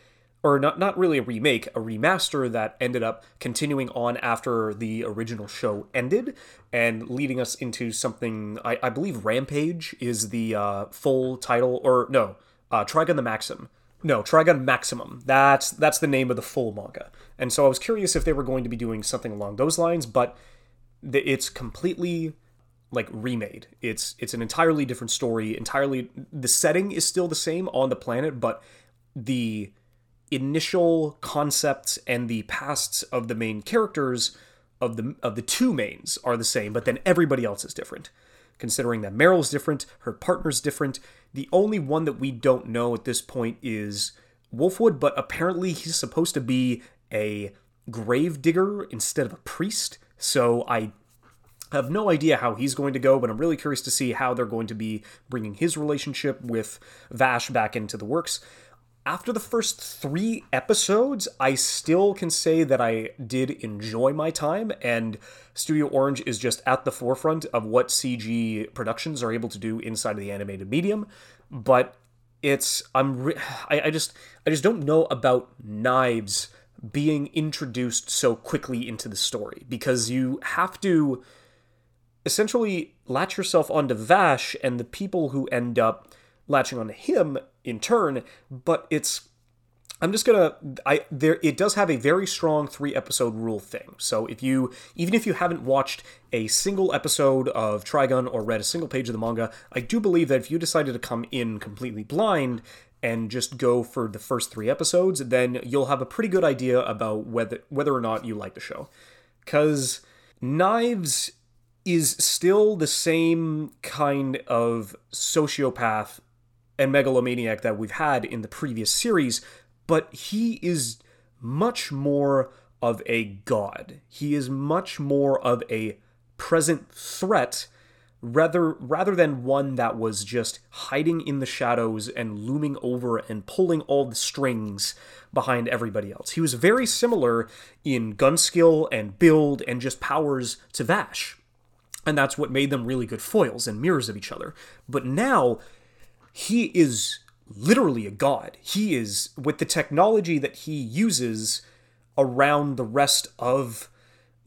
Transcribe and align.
or 0.48 0.60
not 0.60 0.80
not 0.80 0.98
really 0.98 1.18
a 1.18 1.22
remake, 1.22 1.68
a 1.68 1.80
remaster 1.80 2.50
that 2.52 2.78
ended 2.80 3.04
up 3.04 3.24
continuing 3.40 3.90
on 3.90 4.18
after 4.18 4.74
the 4.74 5.04
original 5.04 5.48
show 5.48 5.88
ended 5.94 6.36
and 6.72 7.10
leading 7.10 7.40
us 7.42 7.56
into 7.56 7.92
something 7.92 8.58
I, 8.64 8.80
I 8.82 8.90
believe 8.90 9.26
Rampage 9.26 9.96
is 10.00 10.30
the 10.30 10.56
uh, 10.56 10.86
full 10.86 11.38
title 11.38 11.82
or 11.84 12.08
no, 12.10 12.38
uh, 12.72 12.86
Trigun 12.86 13.18
the 13.18 13.22
Maxim. 13.22 13.70
No, 14.04 14.24
Trigun 14.24 14.64
Maximum. 14.64 15.22
That's 15.26 15.72
that's 15.72 16.00
the 16.00 16.08
name 16.08 16.30
of 16.30 16.38
the 16.38 16.42
full 16.42 16.72
manga. 16.72 17.12
And 17.38 17.52
so 17.52 17.66
I 17.66 17.68
was 17.68 17.80
curious 17.80 18.16
if 18.16 18.24
they 18.24 18.34
were 18.34 18.44
going 18.44 18.64
to 18.64 18.70
be 18.70 18.78
doing 18.78 19.04
something 19.04 19.32
along 19.32 19.58
those 19.58 19.78
lines, 19.78 20.06
but 20.06 20.38
it's 21.04 21.50
completely 21.50 22.34
like 22.92 23.10
remade. 23.12 23.68
It's 23.82 24.16
it's 24.20 24.34
an 24.34 24.42
entirely 24.42 24.86
different 24.86 25.12
story. 25.12 25.58
Entirely, 25.58 26.10
the 26.32 26.48
setting 26.48 26.92
is 26.92 27.06
still 27.06 27.28
the 27.28 27.36
same 27.36 27.68
on 27.70 27.90
the 27.90 27.96
planet, 27.96 28.40
but 28.40 28.64
the 29.16 29.74
initial 30.32 31.18
concepts 31.22 31.98
and 32.08 32.28
the 32.28 32.44
pasts 32.44 33.04
of 33.04 33.28
the 33.28 33.36
main 33.36 33.62
characters 33.62 34.38
of 34.80 34.96
the 34.96 35.16
of 35.24 35.36
the 35.36 35.42
two 35.42 35.74
mains 35.74 36.18
are 36.24 36.38
the 36.38 36.44
same, 36.44 36.74
but 36.74 36.86
then 36.86 37.00
everybody 37.06 37.44
else 37.44 37.66
is 37.66 37.74
different. 37.74 38.10
Considering 38.58 39.02
that 39.02 39.14
Meryl's 39.14 39.50
different, 39.50 39.86
her 40.00 40.12
partner's 40.12 40.60
different. 40.60 41.00
The 41.34 41.48
only 41.52 41.78
one 41.80 42.06
that 42.06 42.20
we 42.20 42.32
don't 42.32 42.68
know 42.68 42.94
at 42.96 43.06
this 43.06 43.22
point 43.22 43.58
is 43.62 44.14
Wolfwood, 44.56 45.00
but 45.00 45.14
apparently 45.18 45.74
he's 45.74 45.96
supposed 45.96 46.34
to 46.34 46.42
be 46.42 46.82
a 47.12 47.52
grave 47.92 48.42
digger 48.42 48.84
instead 48.86 49.26
of 49.26 49.34
a 49.34 49.38
priest. 49.38 50.00
So 50.18 50.66
I 50.68 50.92
have 51.72 51.92
no 51.92 52.10
idea 52.10 52.38
how 52.38 52.56
he's 52.56 52.76
going 52.76 52.94
to 52.94 53.00
go, 53.00 53.20
but 53.20 53.30
I'm 53.30 53.38
really 53.38 53.58
curious 53.58 53.82
to 53.82 53.92
see 53.92 54.14
how 54.14 54.34
they're 54.34 54.46
going 54.46 54.68
to 54.68 54.76
be 54.76 55.04
bringing 55.30 55.54
his 55.54 55.78
relationship 55.78 56.42
with 56.42 56.80
Vash 57.12 57.50
back 57.50 57.76
into 57.76 57.98
the 57.98 58.06
works 58.06 58.40
after 59.08 59.32
the 59.32 59.40
first 59.40 59.82
three 59.82 60.44
episodes, 60.52 61.30
I 61.40 61.56
still 61.56 62.14
can 62.14 62.30
say 62.30 62.66
that 62.66 62.82
I 62.82 63.12
did 63.26 63.52
enjoy 63.52 64.12
my 64.12 64.32
time, 64.32 64.74
and 64.82 65.18
Studio 65.54 65.88
Orange 65.88 66.22
is 66.26 66.38
just 66.38 66.62
at 66.66 66.84
the 66.84 66.92
forefront 66.92 67.46
of 67.46 67.66
what 67.66 67.88
CG 67.88 68.74
productions 68.74 69.24
are 69.24 69.32
able 69.32 69.48
to 69.48 69.58
do 69.58 69.80
inside 69.80 70.12
of 70.12 70.18
the 70.18 70.30
animated 70.30 70.70
medium. 70.70 71.08
But 71.50 71.96
it's 72.44 72.84
I'm 72.94 73.24
re- 73.24 73.36
I, 73.70 73.82
I 73.86 73.90
just 73.92 74.12
I 74.46 74.50
just 74.50 74.62
don't 74.62 74.84
know 74.84 75.06
about 75.06 75.52
Knives 75.64 76.50
being 76.92 77.28
introduced 77.28 78.10
so 78.10 78.36
quickly 78.36 78.86
into 78.86 79.08
the 79.08 79.16
story 79.16 79.64
because 79.70 80.10
you 80.10 80.38
have 80.44 80.82
to 80.82 81.24
essentially 82.26 82.96
latch 83.08 83.38
yourself 83.38 83.72
onto 83.72 83.96
Vash 83.96 84.54
and 84.62 84.78
the 84.78 84.84
people 84.84 85.30
who 85.30 85.46
end 85.46 85.80
up 85.80 86.14
latching 86.48 86.80
on 86.80 86.88
to 86.88 86.94
him 86.94 87.38
in 87.64 87.80
turn, 87.80 88.24
but 88.50 88.88
it's 88.90 89.30
I'm 90.00 90.12
just 90.12 90.26
gonna 90.26 90.56
I 90.86 91.06
there 91.10 91.40
it 91.42 91.58
does 91.58 91.74
have 91.74 91.90
a 91.90 91.96
very 91.96 92.28
strong 92.28 92.68
three 92.68 92.96
episode 92.96 93.36
rule 93.36 93.60
thing. 93.60 93.96
So 93.98 94.28
if 94.28 94.44
you 94.44 94.72
even 94.96 95.14
if 95.16 95.26
you 95.26 95.34
haven't 95.34 95.64
watched 95.64 96.04
a 96.32 96.48
single 96.48 96.94
episode 96.94 97.50
of 97.50 97.84
Trigun 97.84 98.32
or 98.32 98.44
read 98.44 98.62
a 98.62 98.64
single 98.64 98.88
page 98.88 99.10
of 99.10 99.14
the 99.14 99.20
manga, 99.20 99.52
I 99.72 99.80
do 99.80 100.00
believe 100.00 100.28
that 100.28 100.40
if 100.40 100.52
you 100.52 100.60
decided 100.60 100.94
to 100.94 101.00
come 101.00 101.26
in 101.32 101.60
completely 101.60 102.04
blind 102.04 102.62
and 103.02 103.32
just 103.32 103.58
go 103.58 103.84
for 103.84 104.08
the 104.08 104.20
first 104.20 104.52
three 104.52 104.70
episodes, 104.70 105.20
then 105.20 105.60
you'll 105.64 105.86
have 105.88 106.02
a 106.02 106.06
pretty 106.06 106.30
good 106.30 106.44
idea 106.44 106.80
about 106.82 107.26
whether 107.26 107.64
whether 107.70 107.94
or 107.94 108.02
not 108.02 108.24
you 108.24 108.36
like 108.36 108.54
the 108.54 108.60
show. 108.60 108.90
Cause 109.48 110.02
Knives 110.40 111.32
is 111.86 112.12
still 112.20 112.76
the 112.76 112.86
same 112.86 113.72
kind 113.82 114.38
of 114.46 114.96
sociopath 115.12 116.20
and 116.78 116.92
megalomaniac 116.92 117.62
that 117.62 117.78
we've 117.78 117.92
had 117.92 118.26
in 118.26 118.42
the 118.42 118.48
previous 118.48 118.92
series, 118.92 119.42
but 119.88 120.14
he 120.14 120.60
is 120.62 120.98
much 121.42 121.92
more 121.92 122.52
of 122.82 123.02
a 123.06 123.24
god. 123.24 124.00
He 124.08 124.36
is 124.36 124.50
much 124.50 125.00
more 125.00 125.40
of 125.42 125.64
a 125.70 125.98
present 126.38 126.92
threat 126.92 127.68
rather 128.22 128.72
rather 128.74 129.16
than 129.16 129.44
one 129.44 129.76
that 129.76 129.98
was 129.98 130.24
just 130.24 130.60
hiding 130.70 131.22
in 131.22 131.40
the 131.40 131.46
shadows 131.46 132.10
and 132.10 132.40
looming 132.40 132.78
over 132.82 133.18
and 133.18 133.46
pulling 133.46 133.82
all 133.82 134.06
the 134.06 134.16
strings 134.16 134.96
behind 135.34 135.68
everybody 135.68 136.12
else. 136.12 136.32
He 136.32 136.42
was 136.42 136.56
very 136.56 136.86
similar 136.86 137.48
in 137.84 138.12
gun 138.12 138.38
skill 138.38 138.90
and 138.92 139.20
build 139.20 139.62
and 139.68 139.82
just 139.82 140.00
powers 140.00 140.58
to 140.74 140.84
Vash. 140.84 141.38
And 142.06 142.18
that's 142.18 142.38
what 142.38 142.52
made 142.52 142.70
them 142.70 142.86
really 142.86 143.06
good 143.06 143.22
foils 143.22 143.68
and 143.68 143.82
mirrors 143.82 144.10
of 144.10 144.18
each 144.18 144.32
other. 144.32 144.56
But 144.88 145.06
now 145.06 145.60
he 146.38 146.66
is 146.76 147.18
literally 147.48 148.06
a 148.06 148.12
god. 148.12 148.60
He 148.62 148.94
is, 148.94 149.30
with 149.36 149.58
the 149.58 149.66
technology 149.66 150.38
that 150.38 150.56
he 150.56 150.76
uses 150.76 151.64
around 152.16 152.78
the 152.78 152.84
rest 152.84 153.30
of 153.40 153.90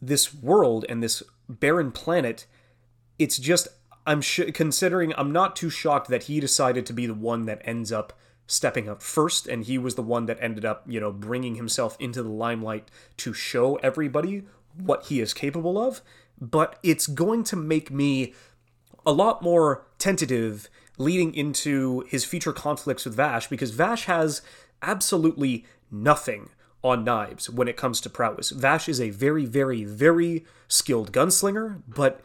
this 0.00 0.33
world 0.33 0.85
and 0.88 1.03
this 1.03 1.20
barren 1.48 1.90
planet, 1.90 2.46
it's 3.18 3.38
just, 3.38 3.66
I'm 4.07 4.20
sh- 4.20 4.53
considering, 4.55 5.12
I'm 5.16 5.33
not 5.33 5.57
too 5.57 5.68
shocked 5.68 6.07
that 6.11 6.24
he 6.24 6.38
decided 6.38 6.87
to 6.87 6.92
be 6.92 7.07
the 7.07 7.12
one 7.14 7.46
that 7.46 7.61
ends 7.64 7.90
up 7.90 8.12
stepping 8.46 8.88
up 8.88 9.03
first, 9.03 9.48
and 9.48 9.64
he 9.64 9.76
was 9.76 9.96
the 9.96 10.03
one 10.03 10.26
that 10.26 10.38
ended 10.40 10.64
up, 10.64 10.85
you 10.87 11.00
know, 11.00 11.11
bringing 11.11 11.57
himself 11.57 11.96
into 11.98 12.22
the 12.22 12.29
limelight 12.29 12.88
to 13.16 13.33
show 13.33 13.74
everybody 13.76 14.44
what 14.76 15.07
he 15.07 15.20
is 15.20 15.35
capable 15.35 15.76
of. 15.76 16.03
But 16.40 16.79
it's 16.85 17.09
going 17.09 17.42
to 17.44 17.57
make 17.57 17.90
me 17.90 18.33
a 19.05 19.11
lot 19.11 19.42
more 19.42 19.87
tentative 19.98 20.68
leading 21.01 21.35
into 21.35 22.05
his 22.09 22.27
future 22.27 22.53
conflicts 22.53 23.07
with 23.07 23.15
Vash 23.15 23.49
because 23.49 23.71
Vash 23.71 24.05
has 24.05 24.43
absolutely 24.83 25.65
nothing 25.91 26.51
on 26.85 27.05
Knives 27.05 27.49
when 27.49 27.69
it 27.69 27.77
comes 27.77 28.01
to 28.03 28.11
prowess. 28.11 28.51
Vash 28.51 28.89
is 28.89 29.01
a 29.01 29.11
very, 29.11 29.47
very, 29.47 29.83
very 29.85 30.45
skilled 30.69 31.11
gunslinger, 31.11 31.83
but 31.89 32.21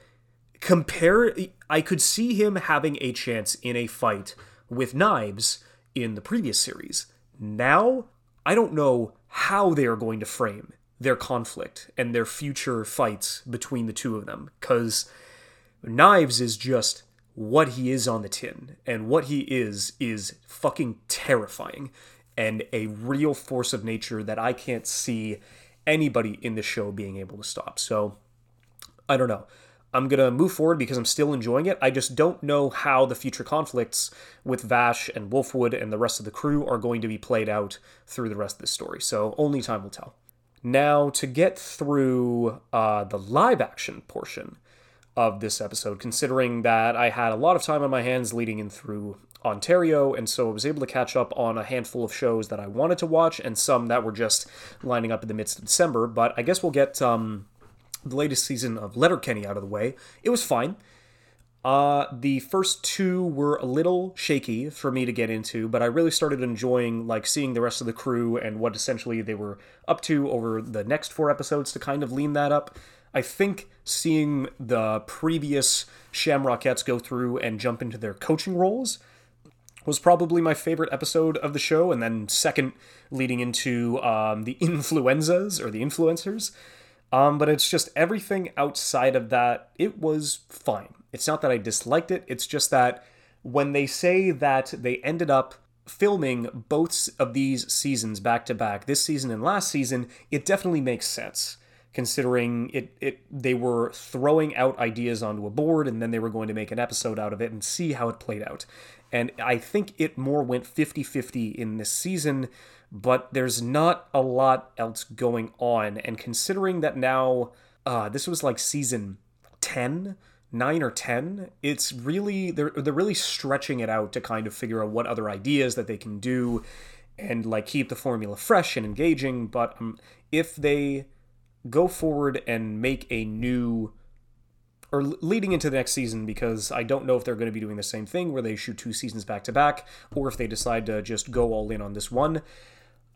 compare, 0.59 1.33
I 1.69 1.81
could 1.81 2.01
see 2.01 2.35
him 2.35 2.57
having 2.57 2.97
a 2.99 3.13
chance 3.13 3.55
in 3.55 3.77
a 3.77 3.87
fight 3.87 4.35
with 4.69 4.93
Knives 4.93 5.63
in 5.93 6.15
the 6.15 6.21
previous 6.21 6.59
series. 6.59 7.07
Now, 7.39 8.05
I 8.45 8.55
don't 8.55 8.73
know 8.73 9.13
how 9.27 9.73
they 9.73 9.85
are 9.85 9.95
going 9.95 10.19
to 10.19 10.25
frame 10.25 10.73
their 10.99 11.15
conflict 11.15 11.89
and 11.97 12.13
their 12.13 12.25
future 12.25 12.83
fights 12.83 13.41
between 13.49 13.85
the 13.85 13.93
two 13.93 14.17
of 14.17 14.25
them, 14.25 14.49
because 14.59 15.09
Knives 15.81 16.41
is 16.41 16.57
just 16.57 17.03
what 17.35 17.69
he 17.69 17.91
is 17.91 18.07
on 18.07 18.21
the 18.21 18.29
tin. 18.29 18.77
And 18.85 19.07
what 19.07 19.25
he 19.25 19.41
is 19.41 19.93
is 19.99 20.35
fucking 20.47 20.97
terrifying 21.07 21.91
and 22.37 22.63
a 22.73 22.87
real 22.87 23.33
force 23.33 23.73
of 23.73 23.83
nature 23.83 24.23
that 24.23 24.39
I 24.39 24.53
can't 24.53 24.87
see 24.87 25.39
anybody 25.85 26.39
in 26.41 26.55
the 26.55 26.61
show 26.61 26.91
being 26.91 27.17
able 27.17 27.37
to 27.37 27.43
stop. 27.43 27.77
So 27.77 28.17
I 29.07 29.17
don't 29.17 29.27
know. 29.27 29.45
I'm 29.93 30.09
going 30.09 30.19
to 30.19 30.29
move 30.29 30.51
forward 30.51 30.77
because 30.77 30.97
I'm 30.97 31.05
still 31.05 31.33
enjoying 31.33 31.67
it. 31.67 31.77
I 31.81 31.89
just 31.89 32.15
don't 32.15 32.43
know 32.43 32.69
how 32.69 33.05
the 33.05 33.15
future 33.15 33.45
conflicts 33.45 34.11
with 34.43 34.61
Vash 34.61 35.09
and 35.15 35.31
Wolfwood 35.31 35.79
and 35.79 35.91
the 35.91 35.97
rest 35.97 36.19
of 36.19 36.25
the 36.25 36.31
crew 36.31 36.65
are 36.65 36.77
going 36.77 36.99
to 36.99 37.07
be 37.07 37.17
played 37.17 37.47
out 37.47 37.79
through 38.05 38.27
the 38.27 38.35
rest 38.35 38.57
of 38.57 38.61
the 38.61 38.67
story. 38.67 38.99
So 39.01 39.33
only 39.37 39.61
time 39.61 39.83
will 39.83 39.89
tell. 39.89 40.15
Now, 40.61 41.11
to 41.11 41.27
get 41.27 41.57
through 41.57 42.59
uh, 42.73 43.05
the 43.05 43.19
live 43.19 43.61
action 43.61 44.01
portion, 44.07 44.57
of 45.17 45.39
this 45.39 45.61
episode, 45.61 45.99
considering 45.99 46.63
that 46.63 46.95
I 46.95 47.09
had 47.09 47.31
a 47.31 47.35
lot 47.35 47.55
of 47.55 47.63
time 47.63 47.83
on 47.83 47.89
my 47.89 48.01
hands 48.01 48.33
leading 48.33 48.59
in 48.59 48.69
through 48.69 49.17
Ontario, 49.45 50.13
and 50.13 50.27
so 50.27 50.49
I 50.49 50.53
was 50.53 50.65
able 50.65 50.81
to 50.81 50.85
catch 50.85 51.15
up 51.15 51.31
on 51.37 51.57
a 51.57 51.63
handful 51.63 52.03
of 52.03 52.13
shows 52.13 52.47
that 52.49 52.59
I 52.59 52.67
wanted 52.67 52.97
to 52.99 53.05
watch 53.05 53.39
and 53.39 53.57
some 53.57 53.87
that 53.87 54.03
were 54.03 54.11
just 54.11 54.47
lining 54.83 55.11
up 55.11 55.21
in 55.21 55.27
the 55.27 55.33
midst 55.33 55.59
of 55.59 55.65
December. 55.65 56.07
But 56.07 56.33
I 56.35 56.41
guess 56.41 56.61
we'll 56.61 56.71
get 56.71 57.01
um, 57.01 57.45
the 58.03 58.15
latest 58.15 58.45
season 58.45 58.77
of 58.77 58.97
Letterkenny 58.97 59.45
out 59.45 59.55
of 59.55 59.61
the 59.61 59.69
way. 59.69 59.95
It 60.23 60.31
was 60.31 60.43
fine. 60.43 60.75
Uh, 61.63 62.05
the 62.13 62.39
first 62.41 62.83
two 62.83 63.25
were 63.25 63.55
a 63.55 63.65
little 63.65 64.13
shaky 64.15 64.69
for 64.69 64.91
me 64.91 65.03
to 65.03 65.11
get 65.11 65.31
into, 65.31 65.67
but 65.67 65.81
I 65.81 65.85
really 65.85 66.11
started 66.11 66.41
enjoying 66.41 67.07
like 67.07 67.25
seeing 67.25 67.55
the 67.55 67.61
rest 67.61 67.81
of 67.81 67.87
the 67.87 67.93
crew 67.93 68.37
and 68.37 68.59
what 68.59 68.75
essentially 68.75 69.23
they 69.23 69.33
were 69.33 69.57
up 69.87 70.01
to 70.01 70.29
over 70.29 70.61
the 70.61 70.83
next 70.83 71.11
four 71.11 71.31
episodes 71.31 71.71
to 71.71 71.79
kind 71.79 72.03
of 72.03 72.11
lean 72.11 72.33
that 72.33 72.51
up. 72.51 72.77
I 73.15 73.21
think 73.21 73.69
seeing 73.85 74.49
the 74.59 74.99
previous 75.01 75.85
Shamrockettes 76.11 76.85
go 76.85 76.99
through 76.99 77.37
and 77.37 77.61
jump 77.61 77.81
into 77.81 77.97
their 77.97 78.13
coaching 78.13 78.57
roles 78.57 78.99
was 79.85 79.99
probably 79.99 80.41
my 80.41 80.53
favorite 80.53 80.89
episode 80.91 81.37
of 81.37 81.53
the 81.53 81.59
show, 81.59 81.91
and 81.91 82.01
then 82.01 82.27
second, 82.27 82.73
leading 83.11 83.39
into 83.39 84.01
um, 84.03 84.43
the 84.43 84.53
influenzas 84.59 85.61
or 85.61 85.71
the 85.71 85.81
influencers. 85.81 86.51
Um, 87.13 87.37
but 87.37 87.47
it's 87.47 87.69
just 87.69 87.89
everything 87.95 88.49
outside 88.57 89.15
of 89.15 89.29
that, 89.29 89.69
it 89.79 89.99
was 89.99 90.39
fine. 90.49 90.93
It's 91.13 91.27
not 91.27 91.41
that 91.41 91.51
I 91.51 91.57
disliked 91.57 92.11
it, 92.11 92.25
it's 92.27 92.47
just 92.47 92.69
that 92.71 93.05
when 93.43 93.71
they 93.71 93.85
say 93.85 94.31
that 94.31 94.73
they 94.75 94.97
ended 94.97 95.29
up 95.29 95.55
filming 95.87 96.65
both 96.67 97.09
of 97.19 97.33
these 97.35 97.71
seasons 97.71 98.19
back 98.19 98.45
to 98.47 98.55
back, 98.55 98.85
this 98.85 99.01
season 99.01 99.29
and 99.29 99.43
last 99.43 99.69
season, 99.69 100.09
it 100.31 100.43
definitely 100.43 100.81
makes 100.81 101.05
sense 101.05 101.57
considering 101.95 102.69
it, 102.73 102.93
it 102.99 103.21
they 103.31 103.53
were 103.53 103.89
throwing 103.93 104.53
out 104.57 104.77
ideas 104.77 105.23
onto 105.23 105.47
a 105.47 105.49
board 105.49 105.87
and 105.87 106.01
then 106.01 106.11
they 106.11 106.19
were 106.19 106.29
going 106.29 106.49
to 106.49 106.53
make 106.53 106.69
an 106.69 106.77
episode 106.77 107.17
out 107.17 107.31
of 107.31 107.41
it 107.41 107.51
and 107.53 107.63
see 107.63 107.93
how 107.93 108.09
it 108.09 108.19
played 108.19 108.43
out. 108.43 108.65
And 109.13 109.31
I 109.41 109.57
think 109.57 109.93
it 109.97 110.17
more 110.17 110.43
went 110.43 110.67
50 110.67 111.03
50 111.03 111.51
in 111.51 111.77
this 111.77 111.89
season, 111.89 112.49
but 112.91 113.33
there's 113.33 113.61
not 113.61 114.09
a 114.13 114.21
lot 114.21 114.73
else 114.77 115.05
going 115.05 115.53
on. 115.57 115.99
And 115.99 116.17
considering 116.17 116.81
that 116.81 116.97
now, 116.97 117.53
uh, 117.85 118.09
this 118.09 118.27
was 118.27 118.43
like 118.43 118.59
season 118.59 119.17
10, 119.61 120.17
9 120.51 120.83
or 120.83 120.91
10, 120.91 121.49
it's 121.63 121.93
really, 121.93 122.51
they're, 122.51 122.71
they're 122.71 122.91
really 122.91 123.13
stretching 123.13 123.79
it 123.79 123.89
out 123.89 124.11
to 124.11 124.19
kind 124.19 124.47
of 124.47 124.53
figure 124.53 124.83
out 124.83 124.89
what 124.89 125.07
other 125.07 125.29
ideas 125.29 125.75
that 125.75 125.87
they 125.87 125.97
can 125.97 126.19
do 126.19 126.61
and 127.17 127.45
like 127.45 127.67
keep 127.67 127.87
the 127.87 127.95
formula 127.95 128.35
fresh 128.35 128.75
and 128.75 128.85
engaging. 128.85 129.47
But 129.47 129.77
um, 129.79 129.97
if 130.29 130.57
they 130.57 131.05
go 131.69 131.87
forward 131.87 132.41
and 132.47 132.81
make 132.81 133.07
a 133.09 133.25
new 133.25 133.93
or 134.91 135.03
leading 135.03 135.51
into 135.51 135.69
the 135.69 135.75
next 135.75 135.91
season 135.91 136.25
because 136.25 136.71
I 136.71 136.83
don't 136.83 137.05
know 137.05 137.17
if 137.17 137.23
they're 137.23 137.35
going 137.35 137.47
to 137.47 137.51
be 137.51 137.59
doing 137.59 137.75
the 137.75 137.83
same 137.83 138.05
thing 138.05 138.31
where 138.31 138.41
they 138.41 138.55
shoot 138.55 138.77
two 138.77 138.93
seasons 138.93 139.25
back 139.25 139.43
to 139.45 139.51
back 139.51 139.87
or 140.13 140.27
if 140.27 140.37
they 140.37 140.47
decide 140.47 140.85
to 140.85 141.01
just 141.01 141.31
go 141.31 141.53
all 141.53 141.69
in 141.71 141.81
on 141.81 141.93
this 141.93 142.11
one. 142.11 142.41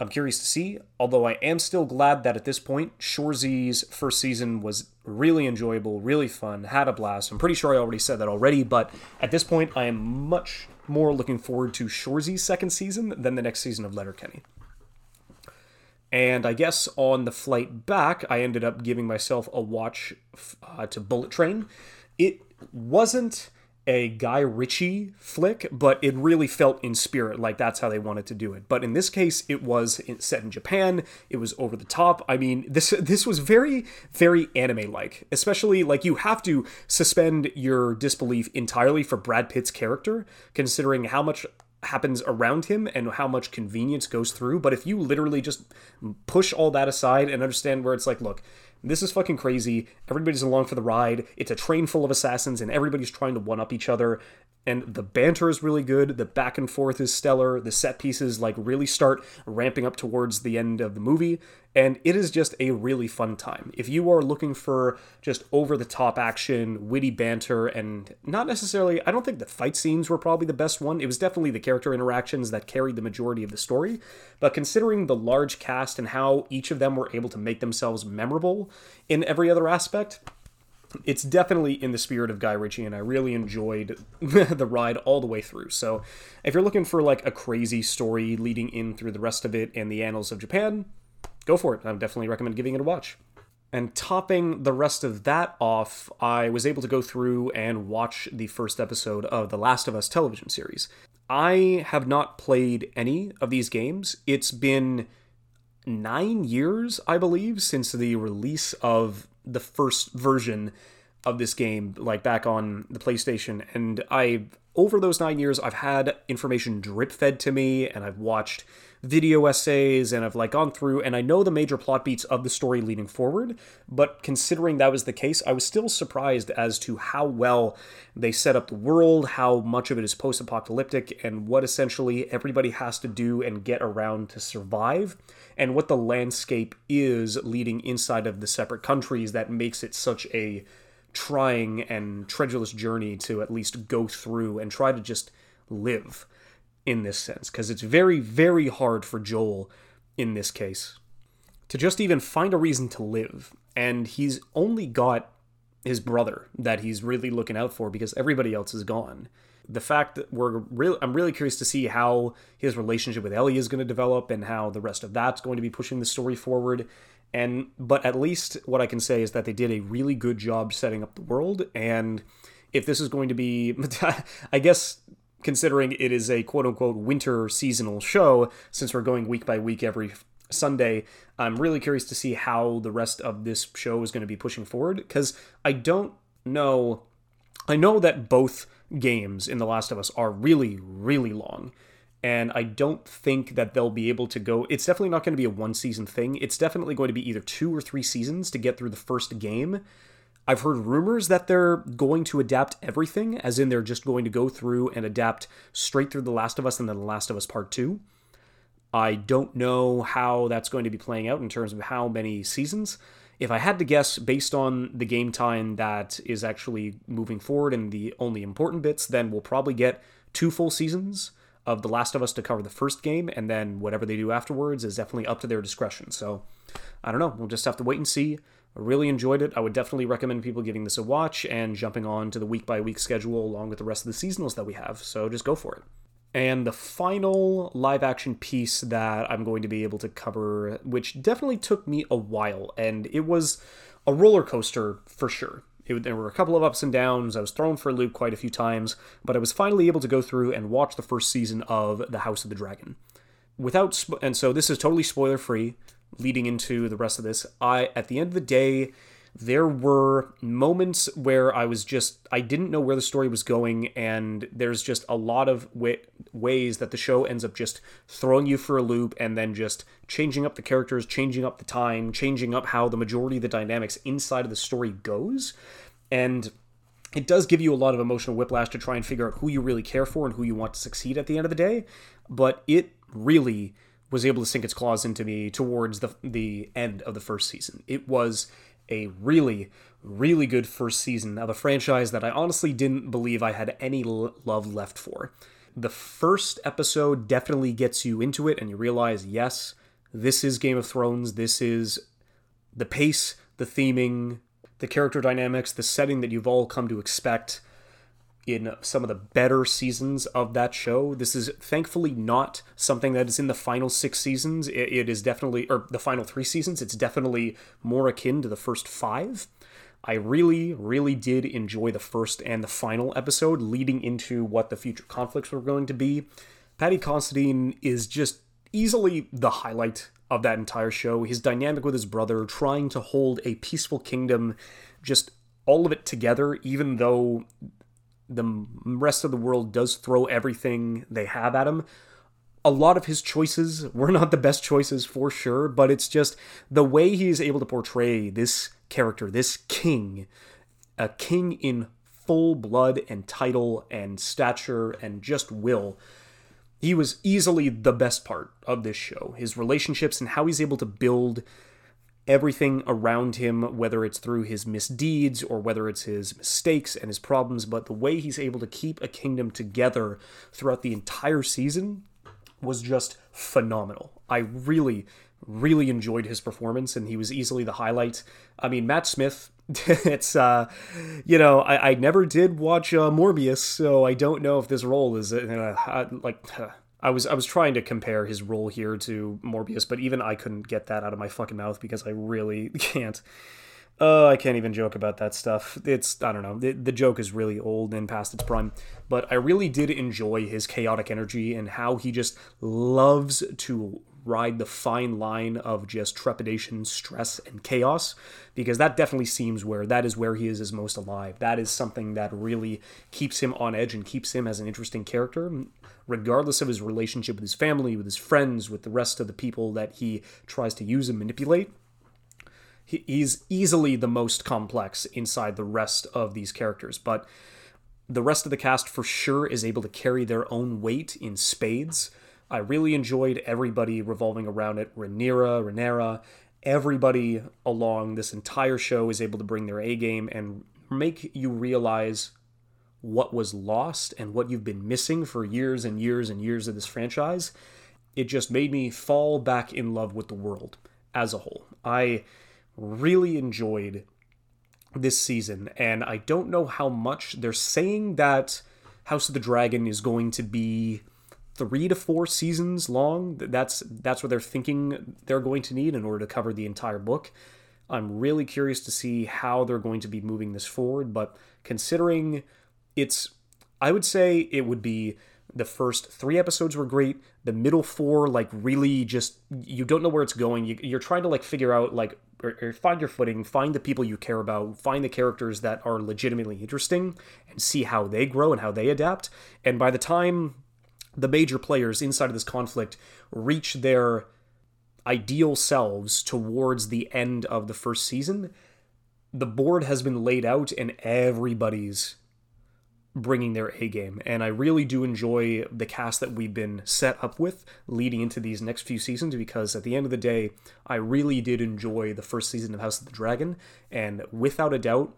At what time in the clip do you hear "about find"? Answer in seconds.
484.40-485.04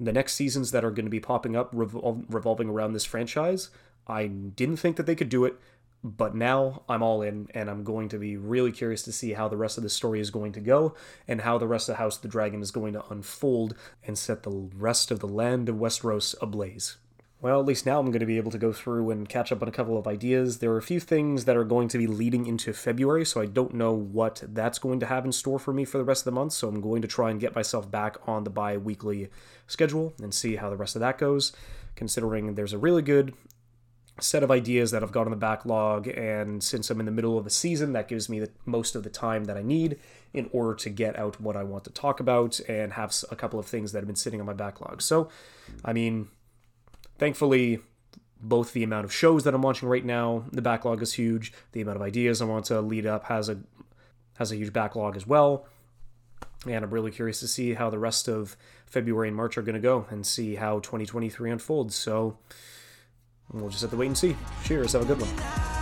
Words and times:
the 0.00 0.12
next 0.12 0.34
seasons 0.34 0.70
that 0.70 0.84
are 0.84 0.90
going 0.90 1.06
to 1.06 1.10
be 1.10 1.20
popping 1.20 1.56
up 1.56 1.74
revol- 1.74 2.24
revolving 2.28 2.68
around 2.68 2.92
this 2.92 3.04
franchise 3.04 3.70
I 4.08 4.26
didn't 4.26 4.78
think 4.78 4.96
that 4.96 5.06
they 5.06 5.14
could 5.14 5.28
do 5.28 5.44
it, 5.44 5.56
but 6.02 6.34
now 6.34 6.82
I'm 6.88 7.02
all 7.02 7.22
in, 7.22 7.48
and 7.52 7.68
I'm 7.68 7.84
going 7.84 8.08
to 8.10 8.18
be 8.18 8.36
really 8.36 8.72
curious 8.72 9.02
to 9.02 9.12
see 9.12 9.34
how 9.34 9.48
the 9.48 9.56
rest 9.56 9.76
of 9.76 9.82
the 9.82 9.90
story 9.90 10.20
is 10.20 10.30
going 10.30 10.52
to 10.52 10.60
go, 10.60 10.94
and 11.26 11.42
how 11.42 11.58
the 11.58 11.66
rest 11.66 11.88
of 11.88 11.96
House 11.96 12.16
of 12.16 12.22
the 12.22 12.28
Dragon 12.28 12.62
is 12.62 12.70
going 12.70 12.94
to 12.94 13.04
unfold 13.10 13.74
and 14.06 14.16
set 14.16 14.42
the 14.42 14.50
rest 14.50 15.10
of 15.10 15.20
the 15.20 15.28
land 15.28 15.68
of 15.68 15.76
Westeros 15.76 16.34
ablaze. 16.40 16.96
Well, 17.40 17.60
at 17.60 17.66
least 17.66 17.86
now 17.86 18.00
I'm 18.00 18.06
going 18.06 18.18
to 18.18 18.26
be 18.26 18.36
able 18.36 18.50
to 18.50 18.58
go 18.58 18.72
through 18.72 19.10
and 19.10 19.28
catch 19.28 19.52
up 19.52 19.62
on 19.62 19.68
a 19.68 19.72
couple 19.72 19.96
of 19.96 20.08
ideas. 20.08 20.58
There 20.58 20.72
are 20.72 20.78
a 20.78 20.82
few 20.82 20.98
things 20.98 21.44
that 21.44 21.56
are 21.56 21.62
going 21.62 21.86
to 21.88 21.98
be 21.98 22.08
leading 22.08 22.46
into 22.46 22.72
February, 22.72 23.24
so 23.24 23.40
I 23.40 23.46
don't 23.46 23.74
know 23.74 23.92
what 23.92 24.42
that's 24.44 24.80
going 24.80 24.98
to 24.98 25.06
have 25.06 25.24
in 25.24 25.30
store 25.30 25.60
for 25.60 25.72
me 25.72 25.84
for 25.84 25.98
the 25.98 26.04
rest 26.04 26.22
of 26.22 26.24
the 26.24 26.40
month. 26.40 26.52
So 26.54 26.66
I'm 26.66 26.80
going 26.80 27.00
to 27.02 27.06
try 27.06 27.30
and 27.30 27.38
get 27.38 27.54
myself 27.54 27.88
back 27.88 28.16
on 28.26 28.42
the 28.42 28.50
bi 28.50 28.76
weekly 28.76 29.28
schedule 29.68 30.14
and 30.20 30.34
see 30.34 30.56
how 30.56 30.68
the 30.68 30.76
rest 30.76 30.96
of 30.96 31.00
that 31.00 31.16
goes. 31.16 31.52
Considering 31.94 32.56
there's 32.56 32.72
a 32.72 32.78
really 32.78 33.02
good 33.02 33.34
set 34.20 34.42
of 34.42 34.50
ideas 34.50 34.90
that 34.90 35.04
I've 35.04 35.12
got 35.12 35.26
on 35.26 35.30
the 35.30 35.36
backlog, 35.36 36.08
and 36.08 36.60
since 36.60 36.90
I'm 36.90 36.98
in 36.98 37.06
the 37.06 37.12
middle 37.12 37.38
of 37.38 37.44
the 37.44 37.50
season, 37.50 37.92
that 37.92 38.08
gives 38.08 38.28
me 38.28 38.40
the, 38.40 38.50
most 38.66 38.96
of 38.96 39.04
the 39.04 39.10
time 39.10 39.44
that 39.44 39.56
I 39.56 39.62
need 39.62 40.00
in 40.34 40.50
order 40.52 40.74
to 40.74 40.90
get 40.90 41.16
out 41.16 41.40
what 41.40 41.56
I 41.56 41.62
want 41.62 41.84
to 41.84 41.90
talk 41.90 42.18
about 42.18 42.58
and 42.68 42.94
have 42.94 43.14
a 43.30 43.36
couple 43.36 43.60
of 43.60 43.66
things 43.66 43.92
that 43.92 44.00
have 44.00 44.08
been 44.08 44.16
sitting 44.16 44.40
on 44.40 44.46
my 44.46 44.54
backlog. 44.54 45.02
So, 45.02 45.28
I 45.84 45.92
mean, 45.92 46.28
thankfully, 47.18 47.80
both 48.40 48.72
the 48.72 48.84
amount 48.84 49.04
of 49.04 49.12
shows 49.12 49.44
that 49.44 49.54
I'm 49.54 49.62
watching 49.62 49.88
right 49.88 50.04
now, 50.04 50.44
the 50.52 50.62
backlog 50.62 51.02
is 51.02 51.12
huge. 51.12 51.52
The 51.72 51.80
amount 51.80 51.96
of 51.96 52.02
ideas 52.02 52.40
I 52.40 52.44
want 52.44 52.66
to 52.66 52.80
lead 52.80 53.06
up 53.06 53.24
has 53.24 53.48
a 53.48 53.58
has 54.38 54.52
a 54.52 54.56
huge 54.56 54.72
backlog 54.72 55.16
as 55.16 55.26
well. 55.26 55.66
And 56.66 56.84
I'm 56.84 56.90
really 56.90 57.10
curious 57.10 57.40
to 57.40 57.48
see 57.48 57.74
how 57.74 57.90
the 57.90 57.98
rest 57.98 58.28
of 58.28 58.56
February 58.86 59.28
and 59.28 59.36
March 59.36 59.58
are 59.58 59.62
going 59.62 59.74
to 59.74 59.80
go 59.80 60.06
and 60.10 60.24
see 60.24 60.54
how 60.54 60.78
2023 60.80 61.50
unfolds. 61.50 61.94
So 61.94 62.38
we'll 63.52 63.68
just 63.68 63.82
have 63.82 63.90
to 63.90 63.96
wait 63.96 64.06
and 64.06 64.18
see. 64.18 64.36
Cheers. 64.64 64.92
Have 64.92 65.02
a 65.02 65.04
good 65.04 65.20
one. 65.20 65.77